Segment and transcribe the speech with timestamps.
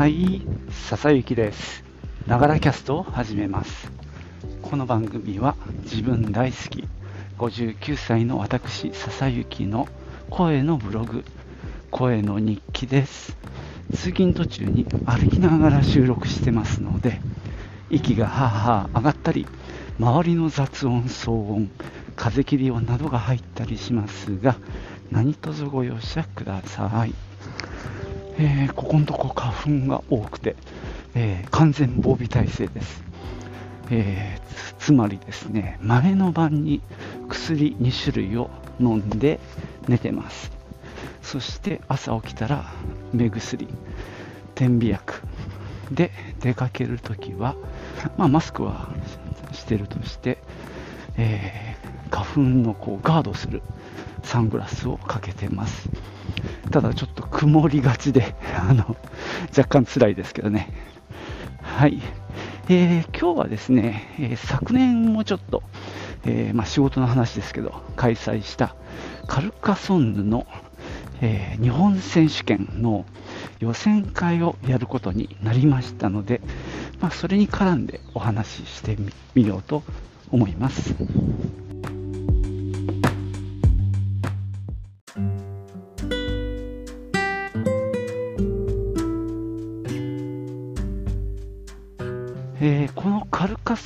[0.00, 0.40] はい、
[0.88, 1.84] 笹雪です。
[2.26, 3.92] ながらキャストを始めます。
[4.62, 6.88] この番組は自分大好き
[7.36, 9.86] 59歳の私笹雪の
[10.30, 11.22] 声のブログ、
[11.90, 13.36] 声の日記です。
[13.92, 17.20] 通勤途中に歩きながら収録してますので、
[17.90, 19.46] 息がはあはあ上がったり、
[19.98, 21.70] 周りの雑音、騒音、
[22.16, 24.56] 風切り音などが入ったりしますが、
[25.10, 27.29] 何卒ご容赦ください。
[28.42, 30.56] えーここのとこ花粉が多くて、
[31.14, 33.02] えー完全防備体制です。
[33.90, 36.80] えーつまりですね、前の晩に
[37.28, 38.48] 薬2種類を
[38.80, 39.38] 飲んで
[39.88, 40.50] 寝てます。
[41.22, 42.64] そして朝起きたら
[43.12, 43.68] 目薬、
[44.54, 45.20] 点鼻薬
[45.90, 47.56] で出かけるときは、
[48.16, 48.88] まあ、マスクは
[49.52, 50.38] してるとして、
[51.18, 53.62] えー花粉のこうガードする
[54.22, 55.88] サングラスをかけてます。
[56.70, 58.96] ただちょっと曇りがちで、 あの
[59.56, 60.72] 若干辛いですけどね。
[61.62, 62.00] はい。
[62.68, 65.62] えー今日はですね、えー昨年もちょっと、
[66.24, 68.74] えーまあ、仕事の話ですけど、開催した
[69.26, 70.46] カルカソンヌの、
[71.22, 73.04] え日本選手権の
[73.58, 76.40] 予選会をやることになりましたので、
[77.00, 78.96] まあ、それに絡んでお話しして
[79.34, 79.82] みようと
[80.30, 80.94] 思います。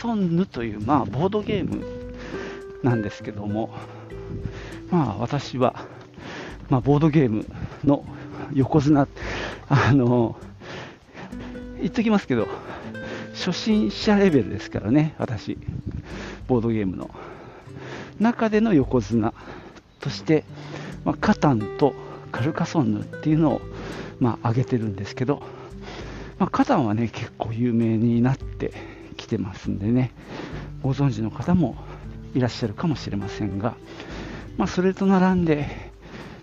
[0.05, 1.83] ソンヌという、まあ、ボードゲーム
[2.83, 3.71] なんですけども、
[4.91, 5.87] まあ、私は、
[6.69, 7.47] まあ、ボードゲーム
[7.85, 8.05] の
[8.53, 9.09] 横綱、
[9.71, 10.37] あの
[11.79, 12.49] 言っときますけど、
[13.33, 15.57] 初心者レベルですからね、私、
[16.49, 17.09] ボードゲームの。
[18.21, 19.33] 中での横綱
[20.01, 20.45] として、
[21.07, 21.95] まあ、カタンと
[22.31, 23.61] カルカソンヌっていうのを、
[24.21, 25.43] まあ、挙げてるんですけど、
[26.39, 28.94] まあ、カタンはね、結構有名になって
[29.37, 30.13] てますんでね、
[30.83, 31.77] ご存知の方も
[32.35, 33.75] いらっしゃるかもしれませんが、
[34.57, 35.67] まあ、それと並んで、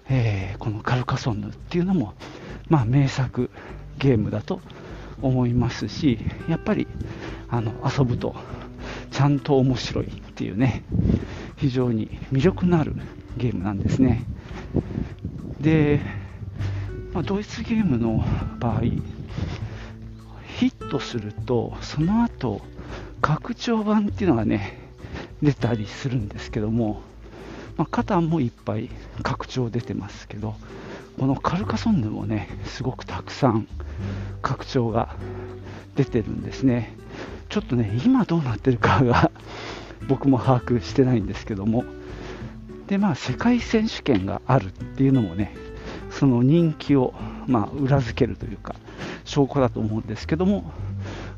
[0.10, 2.14] えーこのカルカソンヌっていうのも、
[2.70, 3.50] まあ、名作
[3.98, 4.62] ゲームだと
[5.22, 6.88] 思いますし、やっぱり
[7.50, 8.36] あの遊ぶと
[9.10, 10.84] ちゃんと面白いっていうね、
[11.56, 12.96] 非常に魅力のある
[13.38, 14.24] ゲームなんですね。
[15.60, 16.02] で、
[17.14, 18.24] まあ、ドイツゲームの
[18.60, 18.82] 場合、
[20.62, 22.62] ヒットすると、その後
[23.20, 24.78] 拡張版っていうのがね、
[25.42, 27.02] 出たりするんですけども、
[27.78, 28.92] まあ、カタンもいっぱい
[29.24, 30.54] 拡張出てますけど、
[31.20, 33.68] このカルカソンヌもね、すごくたくさん
[34.44, 35.16] 拡張が
[35.96, 36.96] 出てるんですね。
[37.50, 39.32] ちょっとね、今どうなってるかが
[40.08, 41.86] 僕も把握してないんですけども、
[42.86, 45.56] で、まあ、世界選手権があるっていうのもね、
[46.22, 47.16] その人気を、
[47.48, 48.76] まあ、裏付けるというか、
[49.26, 50.72] 証拠だと思うんですけども、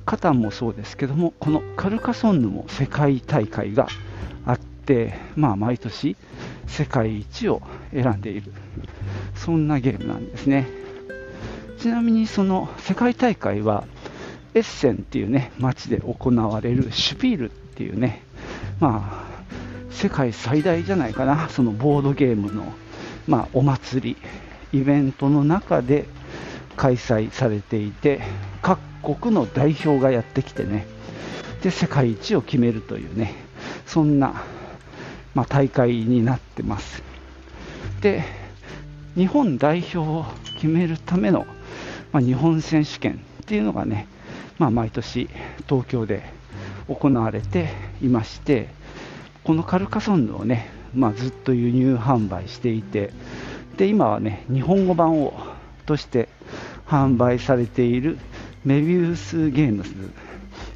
[0.05, 3.88] カタンもそうですけども、このカルカソンヌも世界大会が
[4.45, 6.17] あって、まあ、毎年
[6.67, 7.61] 世界一を
[7.94, 8.51] 選んでいる、
[9.35, 10.67] そんなゲームなんですね。
[11.79, 13.85] ちなみにその世界大会は、
[14.53, 18.21] エッセンっていうね、街で行われるシュピールっていうね、
[18.81, 22.73] まあ、世界最大じゃないかな、そのボードゲームの、
[23.29, 24.17] まあ、お祭り、
[24.73, 26.06] イベントの中で
[26.75, 28.22] 開催されていて、
[28.61, 28.79] 各
[29.16, 30.88] 国の代表がやってきてね、
[31.61, 33.35] で、世界一を決めるというね、
[33.85, 34.44] そんな、
[35.35, 37.03] まあ、大会になってます。
[38.01, 38.23] で、
[39.16, 40.25] 日本代表を
[40.56, 41.45] 決めるための、
[42.12, 44.07] まあ、日本選手権っていうのがね、
[44.57, 45.29] まあ、毎年
[45.69, 46.23] 東京で
[46.88, 47.69] 行われて
[48.01, 48.69] いまして、
[49.44, 53.12] このカルカソンヌをね、まあ、ずっと輸入販売していて、
[53.78, 55.34] で今はね、日本語版を
[55.85, 56.29] として
[56.88, 58.17] 販売されている
[58.63, 59.94] メビウスゲームズ、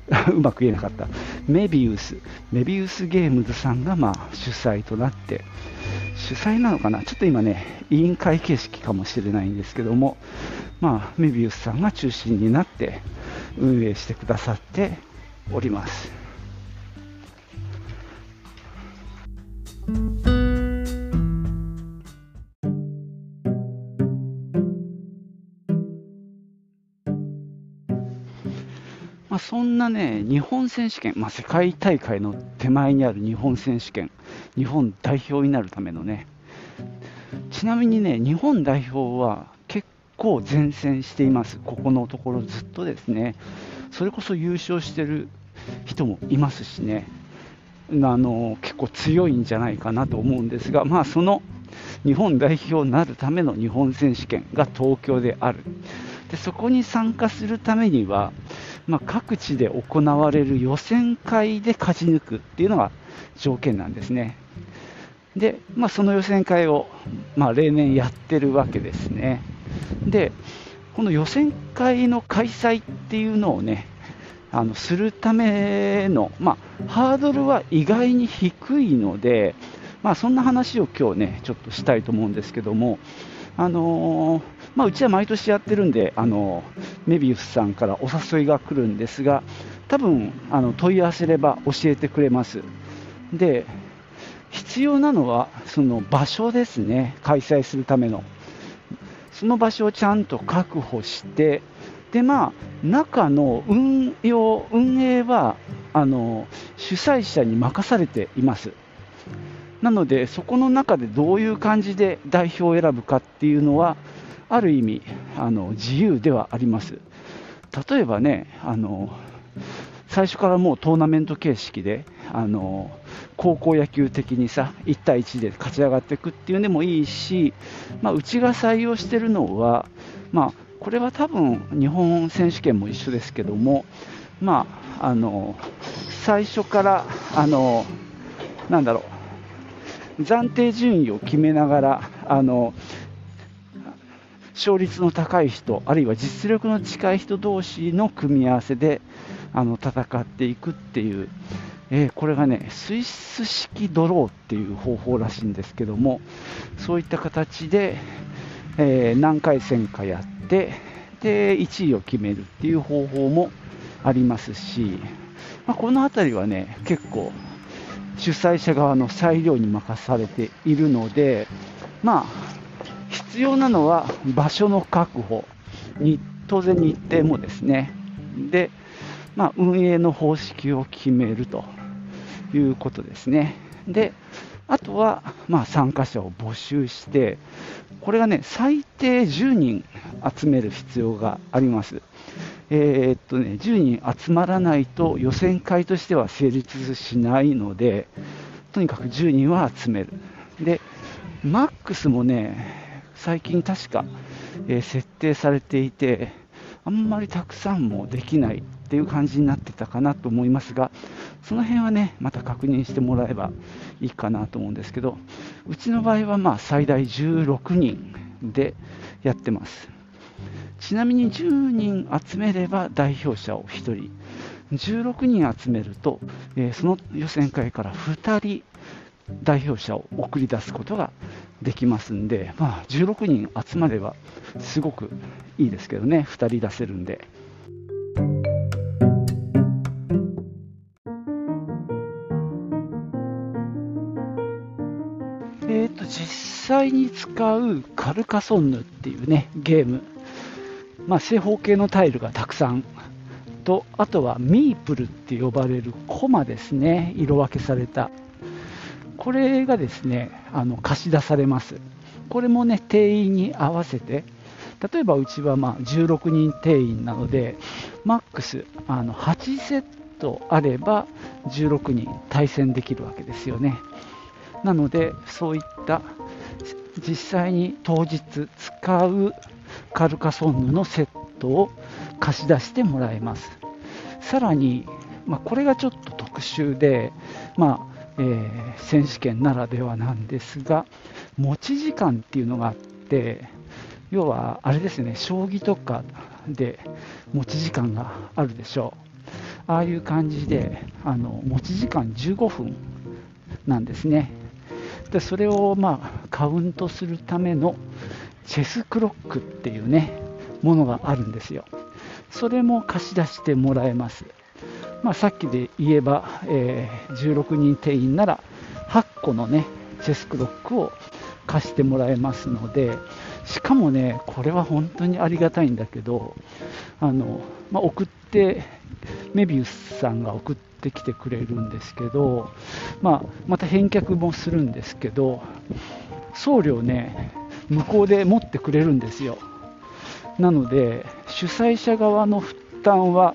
[0.33, 1.07] うまく言えなかった、
[1.47, 2.17] メビウス、
[2.51, 5.43] メビウスゲームズさんがまあ主催となって、
[6.15, 10.17] 主催なのかな、ちょっと今ね、委員会形式かもしれないんですけども、
[10.81, 13.01] まあ、メビウスさんが中心になって
[13.57, 14.97] 運営してくださって
[15.51, 16.26] おります。
[29.49, 34.11] そんなね、日本選手権、まあ、世界大会の手前にある日本選手権、
[34.57, 36.27] 日本代表になるためのね、
[37.49, 43.35] ちなみにね、日本代表は結構前線しています、ここのところずっとですね、
[43.89, 45.29] それこそ優勝してる
[45.85, 47.07] 人もいますしね、
[47.89, 51.41] あの結構強いんじゃないかなと思うんですが、まあ、その
[52.03, 55.59] 日本代表になるための日本選手権が東京である。
[56.29, 58.33] でそこに参加するためには、
[58.87, 62.91] まあ、各地で行われる予選会で勝ち抜くっていうのが
[63.37, 64.37] 条件なんですね。
[65.35, 66.87] で、まあ、その予選会を、
[67.35, 69.41] まあ、例年やってるわけですね。
[70.05, 70.31] で、
[70.95, 73.85] この予選会の開催っていうのをね、
[74.51, 76.57] あのするための、ま
[76.87, 79.53] あ、ハードルは意外に低いので、
[80.01, 82.97] まあ、そんな話を今日ね、ちょっとしたいと思うんですけども、
[83.57, 84.41] あのー、
[84.77, 86.63] まあ、うちは毎年やってるんで、あの
[87.07, 89.41] メビウスさんからお誘いが来るんですが、
[89.87, 92.61] 多分あの問い合わせれば教えてくれます。
[93.33, 93.65] で、
[94.51, 98.23] 必要なのはその場所ですね、開催するための。
[99.31, 101.63] その場所をちゃんと確保して、
[102.11, 102.53] でまあ、
[102.83, 105.55] 中の運用運営は
[105.91, 106.45] あの
[106.77, 108.73] 主催者に任されています。
[109.81, 113.97] なので、そこの中でどういう感じで代表を選ぶかっていうのは、
[114.49, 115.01] ある意味
[115.37, 116.99] あの自由ではあります。
[117.89, 119.09] 例えばねあの
[120.07, 122.89] 最初からもうトーナメント形式であの
[123.35, 127.53] 高校野球的にさ1対1で勝ち上がっていくっていうのもいいし、
[128.01, 129.85] まあ、うちが採用しているのは、
[130.31, 133.85] まあ、これは多分日本選手権も一緒ですけども、
[134.41, 134.65] ま
[134.99, 135.55] あ、あの
[136.25, 137.05] 最初から
[137.35, 137.85] あの
[138.69, 139.03] なんだろ
[140.19, 142.73] う暫定順位を決めながらあの
[144.57, 149.01] 勝率の高い人あるいは実力の近い人同士の組み合わせで
[149.53, 151.29] あの戦っていくっていう、
[151.91, 156.21] えー、これがねスイス式ドローっていう方法らしいんですけども
[156.77, 157.97] そういった形で、
[158.79, 160.73] えー、何回戦かやって
[161.21, 163.51] で1位を決めるっていう方法も
[164.03, 164.99] ありますし、
[165.67, 167.31] まあ、この辺りはね結構
[168.17, 171.47] 主催者側の裁量に任されているので
[172.01, 172.46] まあ
[173.09, 174.05] 必要なのは
[174.35, 175.45] 場所の確保
[175.99, 177.91] に当然日程もですね。
[178.51, 178.69] で、
[179.35, 181.63] まあ、運営の方式を決めると
[182.53, 183.55] いうことですね。
[183.87, 184.13] で
[184.67, 187.37] あとは、まあ、参加者を募集して
[188.01, 189.85] これがね最低10人
[190.37, 192.01] 集める必要があります。
[192.69, 198.07] えー、っとね10人集まらないと予選会としては成立しないので
[198.73, 200.09] とにかく10人は集める。
[200.61, 200.81] で
[201.43, 202.86] マックスもね
[203.17, 204.05] 最近確か、
[204.67, 206.31] えー、設定されていて、
[206.85, 210.91] あんまりたくさんもできないっていう感じになってたかなと思いますが、
[211.43, 213.51] その辺はね、また確認してもらえば
[213.99, 215.17] いいかなと思うんですけど、
[215.67, 218.75] うちの場合はま最大16人で
[219.23, 219.89] やってます。
[220.79, 224.11] ちなみに10人集めれば代表者を1人、
[224.71, 226.19] 16人集めると、
[226.55, 228.63] えー、その予選会から2人
[229.43, 231.11] 代表者を送り出すことが
[231.61, 234.15] できますんで、まあ、16人集まれば
[234.59, 235.09] すごく
[235.57, 237.27] いいですけどね、2人出せるんで。
[245.69, 246.25] えーと、実
[246.67, 250.01] 際に使うカルカソンヌっていうねゲーム、
[251.07, 252.83] まあ、正方形のタイルがたくさん。
[253.65, 257.13] とあとはミープルって呼ばれるコマですね。
[257.17, 258.09] 色分けされた。
[259.27, 261.81] これがですねあの貸し出されます。
[262.29, 264.23] これもね定員に合わせて
[264.89, 267.57] 例えばうちはま16人定員なので
[268.05, 269.83] マックスあの8セッ
[270.19, 271.07] トあれば
[271.47, 273.77] 16人対戦できるわけですよね。
[274.63, 276.01] なのでそういった
[277.05, 278.21] 実際に当日
[278.57, 279.33] 使う
[279.93, 281.07] カルカソンヌのセッ
[281.39, 281.69] トを
[282.21, 283.59] 貸し出してもらえます。
[284.21, 284.87] さらに、
[285.25, 287.11] まあ、これがちょっと特殊で、
[287.57, 290.85] まあえー、選手権ならではなんですが、
[291.37, 293.45] 持ち時間っていうのがあって、
[294.09, 296.03] 要はあれですね、将棋とか
[296.47, 296.79] で
[297.33, 298.93] 持ち時間があるでしょ
[299.67, 299.71] う。
[299.71, 302.75] ああいう感じで、あの持ち時間15分
[303.67, 304.31] なんですね。
[305.11, 307.75] でそれをまあカウントするための
[308.45, 310.19] チェスクロックっていうね、
[310.61, 311.65] ものがあるんですよ。
[312.31, 314.25] それも貸し出してもらえます。
[315.03, 318.39] まあ、さっきで言えば、えー、16人定員なら
[318.89, 319.65] 8個のね
[320.01, 320.91] チェスクロックを
[321.45, 322.97] 貸してもらえますので
[323.45, 326.35] しかもねこれは本当にありがたいんだけど
[326.99, 328.63] あの、まあ、送って
[329.33, 332.51] メビウスさんが送ってきてくれるんですけど、
[333.01, 335.41] まあ、また返却もするんですけど
[336.35, 337.31] 送料ね
[337.69, 339.37] 向こうで持ってくれるんですよ。
[340.39, 343.33] なので主催者側の負担は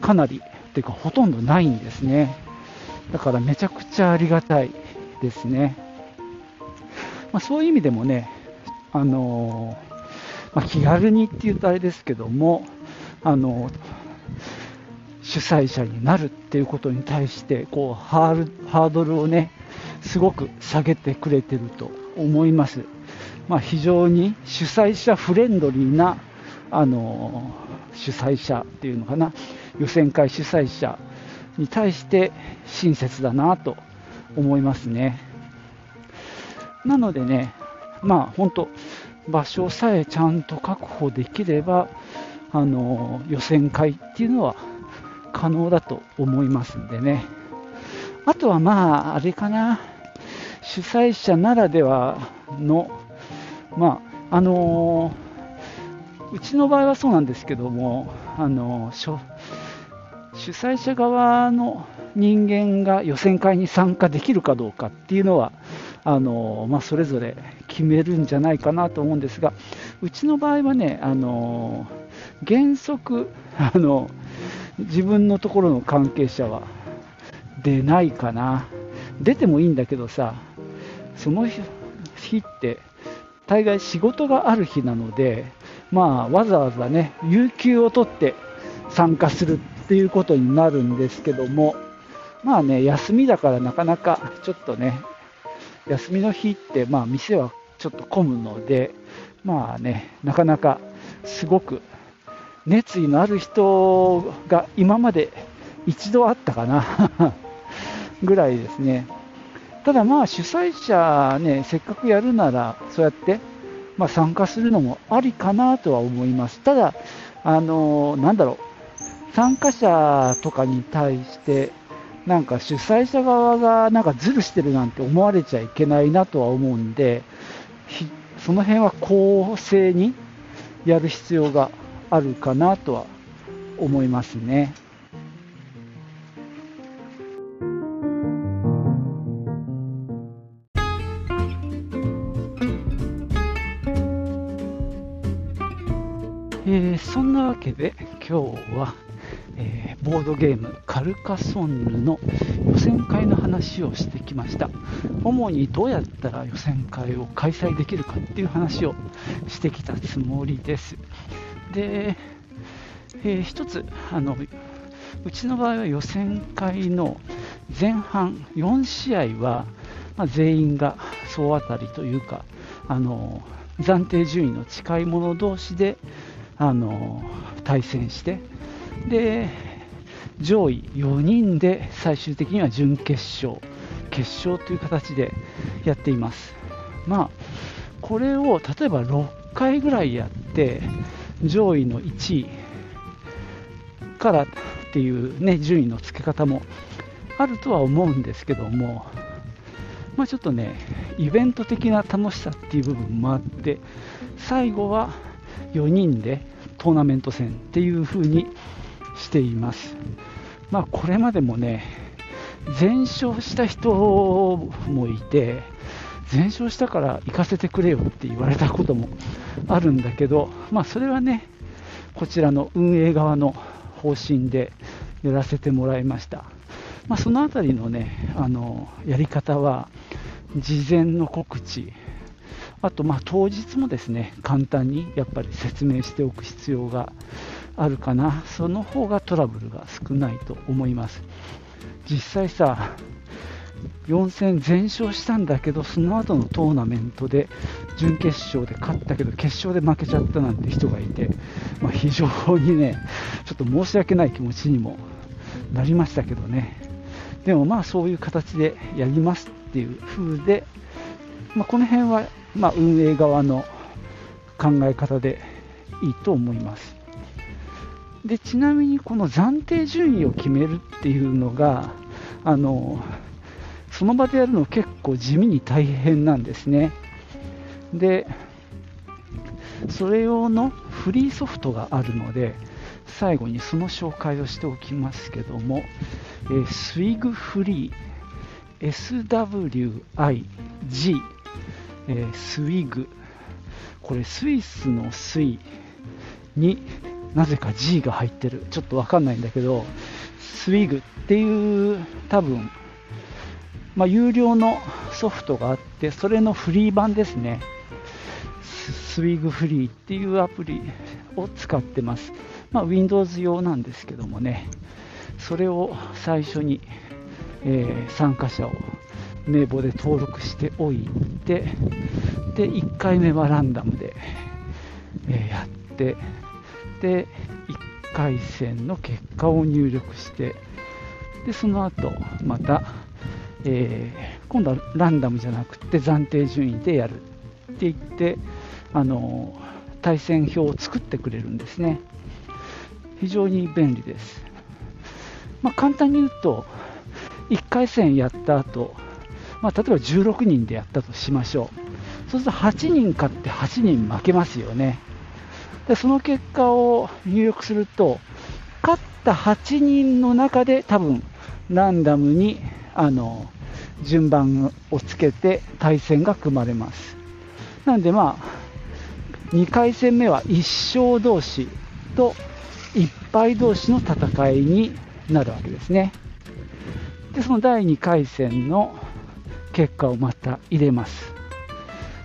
[0.00, 2.36] かなりっていうかほとんどないんですね。
[3.12, 4.70] だからめちゃくちゃありがたい
[5.20, 5.76] ですね。
[7.32, 8.28] まあ、そういう意味でもね、
[8.92, 9.76] あの
[10.54, 12.66] まあ、気軽にっていうとあれですけども、
[13.22, 13.70] あの
[15.22, 19.50] 主催者になるっていうことに対してこうハードルをね
[20.02, 22.84] すごく下げてくれてると思います。
[23.48, 26.18] まあ、非常に主催者フレンドリーな
[26.70, 27.50] あの
[27.94, 29.32] 主催者っていうのかな
[29.78, 30.98] 予選会主催者
[31.58, 32.32] に対して
[32.66, 33.76] 親切だなと
[34.36, 35.18] 思いますね。
[36.84, 37.52] なのでね、
[38.02, 38.68] まあ本当、
[39.28, 41.88] 場所さえちゃんと確保できれば、
[42.52, 44.56] あの予選会っていうのは
[45.32, 47.24] 可能だと思いますんでね。
[48.26, 49.80] あとはまあ、あれかな、
[50.62, 52.18] 主催者ならでは
[52.58, 52.90] の、
[53.76, 55.12] まあ、あの
[56.32, 59.18] うちの場合はそうなんですけども、あの主
[60.52, 65.52] 催者側の人間が予選会に参加できるかどうかっていうのは、
[66.04, 67.36] あのまあ、それぞれ
[67.68, 69.52] 決めるんじゃないかなと思うんですが、
[70.02, 71.86] うちの場合はね、あの
[72.46, 74.08] 原則あの、
[74.78, 76.62] 自分のところの関係者は
[77.62, 78.66] 出ないかな、
[79.20, 80.34] 出てもいいんだけどさ、
[81.16, 82.78] その日って、
[83.46, 85.44] 大概仕事がある日なので、
[85.90, 88.34] まあ、わざわざね、有給を取って
[88.90, 91.74] 参加するっていうことになるんですけども、
[92.44, 95.00] まあね、休みだからなかなかちょっとね、
[95.86, 98.94] 休みの日って、まあ、店はちょっと混むので、
[99.44, 100.78] まあね、なかなか
[101.24, 101.82] すごく
[102.66, 105.32] 熱意のある人が今まで
[105.86, 106.84] 一度あったかな
[108.22, 109.06] ぐらいですね。
[109.84, 113.40] ただまあ主催者ね、せっかくやるなら、そうやって、
[114.00, 116.60] まあ、参加するのもありかなとは思います。
[116.60, 116.94] ただ、
[117.44, 118.58] あのなんだろ
[119.30, 121.70] う、参加者とかに対して、
[122.24, 127.22] なんか主催者側がなんかズルしてるなんて思われちゃいけないなとは思うんで、
[128.38, 130.14] その辺は公正に
[130.86, 131.70] やる必要が
[132.08, 133.04] あるかなとは
[133.76, 134.72] 思いますね。
[148.30, 148.94] 今日は
[149.56, 152.20] えー、ボードゲームカルカソンヌの
[152.64, 154.70] 予選会の話をしてきました。
[155.24, 158.94] 主にどうやったら予選会を開催できるかっていう話を
[159.48, 160.96] してきたつもりです。
[161.74, 162.16] で、
[163.24, 164.36] えー、一つあの
[165.24, 167.20] うちの場合は予選会の
[167.78, 169.66] 前半4試合は、
[170.16, 170.96] まあ、全員が
[171.26, 172.44] 総当たりというか
[172.86, 173.42] あの
[173.80, 175.98] 暫定順位の近い者同士で
[176.56, 177.22] あの
[177.60, 178.38] 対戦して
[179.08, 179.48] で
[180.40, 183.60] 上位4人で最終的には準決勝、
[184.10, 185.32] 決勝という形で
[185.84, 186.54] やっています。
[187.06, 187.30] まあ、
[188.00, 190.80] これを例えば6回ぐらいやって、
[191.44, 192.46] 上位の1位
[194.18, 194.46] からっ
[194.92, 196.62] ていう、ね、順位の付け方も
[197.38, 199.06] あるとは思うんですけども、
[200.16, 200.74] まあ、ちょっとね、
[201.18, 203.78] イベント的な楽しさっていう部分もあって、
[204.38, 205.10] 最後は
[205.74, 206.40] 4人で
[206.80, 208.46] トーナメント戦っていう風に
[209.14, 209.94] しています。
[210.70, 211.84] まあ、これまでもね、
[212.78, 213.92] 全勝した人
[214.88, 215.62] もいて、
[216.28, 219.10] 全勝したから行かせてくれよって言われたことも
[219.68, 221.46] あるんだけど、まあ、それはね、
[222.14, 223.54] こちらの運営側の
[223.96, 224.72] 方針で
[225.22, 226.44] やらせてもらいました。
[227.08, 229.90] まあ、そのあたりのね、あのやり方は、
[230.56, 231.92] 事前の告知、
[232.82, 237.12] あとま当日もですね簡単にやっぱり説明しておく必要が
[237.76, 241.22] あるかな、その方がトラブルが少ないと思います。
[242.08, 242.90] 実際さ、
[244.08, 247.48] 4戦全勝したんだけど、その後のトーナメントで
[247.96, 251.30] 準決勝で勝ったけど、決勝で負けちゃったなんて人がいて、
[251.80, 252.26] まあ、非常
[252.58, 252.98] にね、
[253.46, 254.96] ちょっと申し訳ない気持ちにも
[255.72, 256.76] なりましたけどね、
[257.44, 260.64] でもまあそういう形でやりますっていう風で、
[261.54, 263.64] まあ、この辺はまあ運営側の
[264.58, 265.40] 考え方で
[266.02, 266.96] いいと思います。
[268.24, 271.90] でちなみにこの暫定順位を決めるっていうのが
[272.44, 273.02] あの
[273.90, 276.92] その場でやるの結構地味に大変なんですね
[277.94, 278.26] で
[279.88, 282.54] それ用のフリーソフトがあるので
[283.06, 285.82] 最後にその紹介をしておきますけども、
[286.44, 287.92] えー、SWIG フリー
[288.80, 290.44] SWIG、
[292.08, 293.06] えー、SWIG
[294.02, 295.58] これスイスのスイ
[296.56, 296.82] に
[297.34, 298.64] なぜか G が入ってる。
[298.70, 299.84] ちょっとわかんないんだけど、
[300.40, 302.70] スウィグっていう多分、
[303.94, 304.78] まあ、有料の
[305.12, 307.60] ソフトがあって、それのフリー版ですね。
[308.62, 310.80] スイグフリーっていうアプリ
[311.36, 312.32] を使ってます。
[312.72, 314.68] まあ、Windows 用なんですけどもね、
[315.38, 316.80] それを最初に、
[317.64, 318.72] えー、参加者を
[319.46, 321.08] 名簿で登録しておい
[321.44, 321.64] て、
[322.56, 324.14] で、1回目はランダムで、
[325.28, 326.16] え、やって、
[327.00, 327.26] で、
[327.68, 330.54] 1回戦の結果を入力して、
[331.46, 332.12] で、その後、
[332.44, 332.82] また、
[333.64, 338.38] えー、今度はランダムじゃなくて暫定順位でやるって言って、
[338.92, 339.54] あの
[340.02, 342.00] 対戦表を作ってくれるんですね。
[343.20, 344.42] 非常に便利です。
[345.62, 346.64] まあ、簡単に言うと、
[347.50, 348.94] 1回戦やった後、
[349.62, 351.70] まあ、例えば16人でやったとしましょ
[352.26, 352.30] う。
[352.30, 354.98] そうすると8人勝って8人負けますよね。
[355.88, 358.20] でその結果を入力すると、
[358.82, 361.22] 勝った8人の中で多分
[361.68, 362.60] ランダムに
[362.94, 363.50] あの
[364.02, 367.16] 順番をつけて対戦が組まれます。
[367.84, 371.68] なんでまあ、2回戦目は1勝同士
[372.14, 372.34] と
[372.94, 374.96] 1敗同士の戦いに
[375.28, 376.12] なるわけですね。
[377.34, 378.94] で、その第2回戦の
[379.72, 381.32] 結果をまた入れます。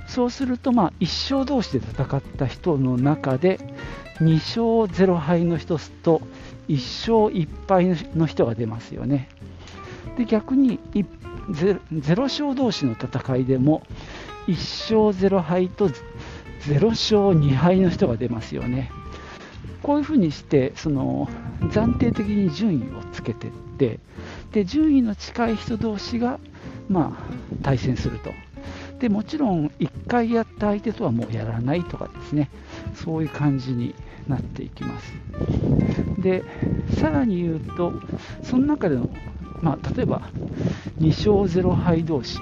[0.07, 3.59] そうすると、まあ、1勝同士で戦った人の中で、
[4.19, 6.21] 2勝0敗の人と
[6.69, 9.29] 1勝1敗の人が出ますよね。
[10.17, 13.83] で逆に 0, 0勝同士の戦いでも
[14.47, 15.89] 1勝0敗と
[16.61, 18.91] 0勝2敗の人が出ますよね。
[19.83, 21.29] こういうふうにしてその
[21.61, 23.99] 暫定的に順位をつけていって
[24.51, 26.39] で順位の近い人同士が、
[26.89, 28.31] まあ、対戦すると。
[28.99, 32.49] でもちろん1回やった相手とはもうやらないとかですね。
[32.93, 33.93] そういう感じに
[34.27, 35.13] なっていきます。
[36.21, 36.43] で
[36.99, 37.93] さらに言うと
[38.43, 39.09] その中での、
[39.61, 40.29] まあ、例えば
[40.99, 42.39] 2勝0敗同士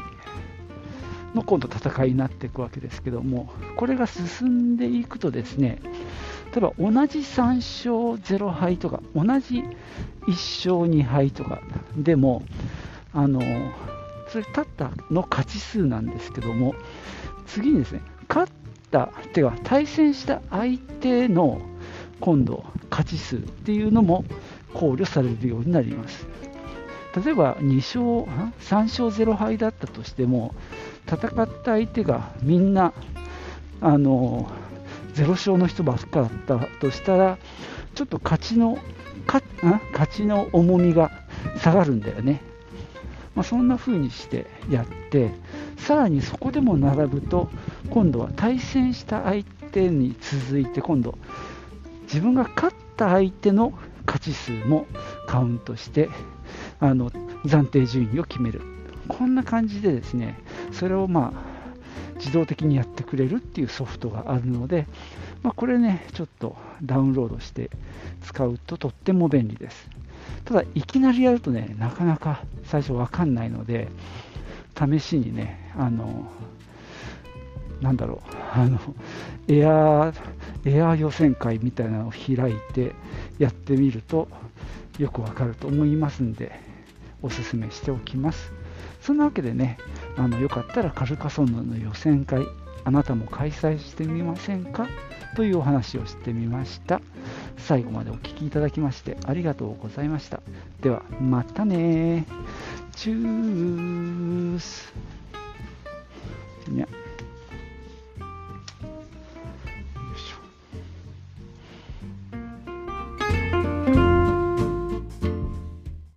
[1.34, 5.82] の今度戦いになっていくわけですけどもこれが進んでいくとですね
[6.54, 9.64] 例えば同じ3勝0敗とか同じ
[10.28, 11.62] 1勝2敗とか
[11.98, 12.44] でも
[13.14, 13.42] あの
[14.34, 16.74] それ立ったの勝ち数なんですけども
[17.46, 18.52] 次にですね勝っ
[18.90, 21.62] たてか対戦した相手の
[22.20, 24.26] 今度勝ち数っていうのも
[24.74, 26.26] 考慮されるようになります。
[27.24, 30.56] 例えば2勝3勝0敗だったとしても
[31.06, 32.92] 戦った相手がみんな
[33.82, 34.50] あの
[35.14, 37.38] 0勝の人ばっかだったとしたら
[37.94, 38.80] ちょっと勝ちの
[39.28, 39.44] 勝
[40.12, 41.12] ちの重みが
[41.62, 42.42] 下がるんだよね、
[43.36, 45.32] まあ、そんな風にしてやって
[45.78, 47.50] さらにそこでも並ぶと
[47.90, 51.18] 今度は対戦した相手に続いて今度
[52.04, 53.74] 自分が勝った相手の
[54.06, 54.86] 勝ち数も
[55.28, 56.10] カウントして
[56.80, 57.10] あの
[57.46, 58.62] 暫定順位を決める。
[59.08, 60.40] こんな感じでですね
[60.72, 61.54] それをまあ
[62.16, 64.88] 自動的にやってくれるっていうソフトがあるので、
[65.42, 67.70] まあ、これねちょっとダウンロードして
[68.22, 69.90] 使うととっても便利です。
[70.46, 73.88] ただいきなりやるとねなかなか最初わかんないので
[74.78, 76.28] 試しにねあの
[77.82, 78.80] なんだろうあの
[79.48, 80.14] エア
[80.66, 82.94] エアー予選会みたいなのを開いて
[83.40, 84.28] やってみると
[85.00, 86.60] よくわかると思いますんで
[87.22, 88.52] おすすめしておきます。
[89.02, 89.78] そんなわけでね
[90.16, 92.46] あのよかったらカルカソンヌの予選会
[92.86, 94.88] あなたも開催してみませんか？
[95.36, 97.02] というお話をしてみました。
[97.58, 100.42] 最後までお聴きいただきましてありがとうございました。
[100.82, 102.26] ではまたね。
[102.96, 104.94] チュース。